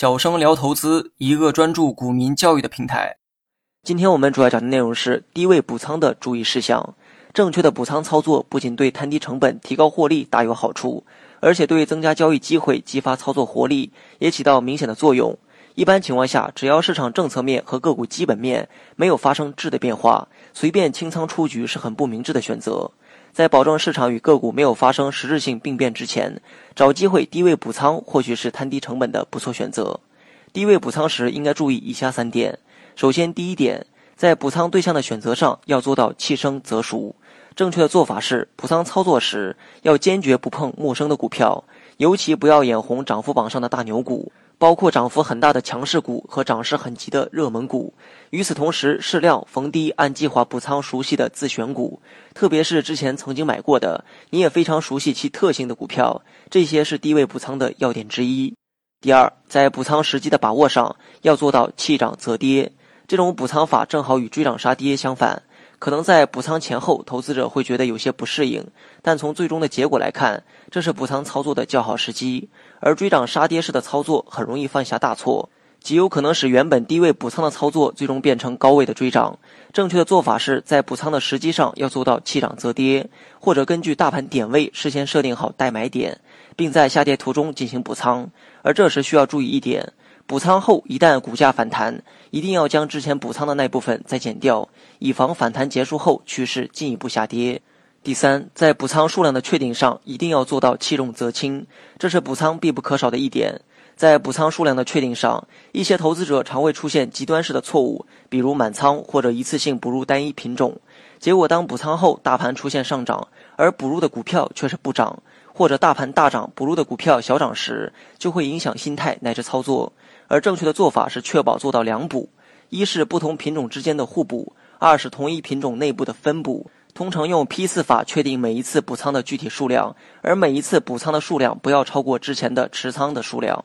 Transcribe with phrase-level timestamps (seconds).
[0.00, 3.16] 小生聊投资，一个专注股民教育的平台。
[3.82, 6.94] 今天我们主要讲的内容是低位补仓的注意事项。
[7.34, 11.04] 正确的补仓操作不仅对摊低成本、提高获利大有好处，
[11.40, 13.90] 而且对增加交易机会、激发操作活力
[14.20, 15.36] 也起到明显的作用。
[15.74, 22.92] 一般情况下，只要市场政策面和个股基本面没有发生质的变化，随便清仓出局是很不明智的选择。
[23.32, 26.40] 在保证市场与个股没有发生实质性病变之前，
[26.74, 30.00] 找机会低位补仓或许是摊低成本的不错选择。
[30.52, 32.58] 低位补仓时应该注意以下三点：
[32.96, 37.14] 首先，第一点，在补仓对象的选择上要做到弃生择熟。
[37.54, 41.64] 正确的做法是，补仓操作时要坚决不碰陌生的股票，
[41.96, 44.32] 尤其不要眼红涨幅榜上的大牛股。
[44.58, 47.94] 包括涨幅很大的强势股和涨势很急的热门股。
[48.30, 52.02] 与此同时，适量逢低按计划补仓熟悉的自选股，
[52.34, 58.52] 特别是之前曾经买过的，你也非常熟悉其特性的股票，这些是低位补仓的要点之一。
[59.00, 62.72] 第二，在补仓时机的把握上，要做到弃涨择跌。
[63.06, 65.42] 这种补仓法正好与追涨杀跌相反。
[65.78, 68.66] 可能在补仓前后，投资者会觉得有些不适应，
[69.00, 72.48] 但从最终的结果来看，这是补仓操作的较好时机。
[72.80, 75.48] 而追涨杀跌式的操作很容易犯下大错，
[75.80, 79.38] 极有可能使原本低位补仓的操作最终变成高位的追涨。
[79.72, 86.20] 正确的做法是在补仓的时机上要做到弃涨择跌，或者根据大盘点位事先设定好待买点，
[86.56, 88.28] 并在下跌途中进行补仓。
[88.62, 89.92] 而这时需要注意一点。
[90.28, 97.62] 补仓后，一旦股价反弹，一定要将之前补仓的那部分再减掉，以防反弹结束后趋势进一步下跌。
[98.02, 101.66] 第三，在补仓数量的确定上，一定要做到弃重则轻，
[101.98, 103.62] 这是补仓必不可少的一点。
[103.98, 110.76] 在补仓数量的确定上，一些投资者常会出现极端式的错误，比如满仓或者一次性补入单一品种，
[111.18, 113.26] 结果当补仓后大盘出现上涨，
[113.56, 115.20] 而补入的股票却是不涨，
[115.52, 119.92] 或者大盘大涨，补入的股票小涨时，就会影响心态乃至操作。
[120.28, 122.28] 而正确的做法是确保做到两补：
[122.68, 126.70] 一是不同品种之间的互补；二是同一品种内部的分补。
[126.94, 133.64] 通常用批次法确定每一次补仓的具体数量，而每一次补仓的数量不要超过之前的持仓的数量。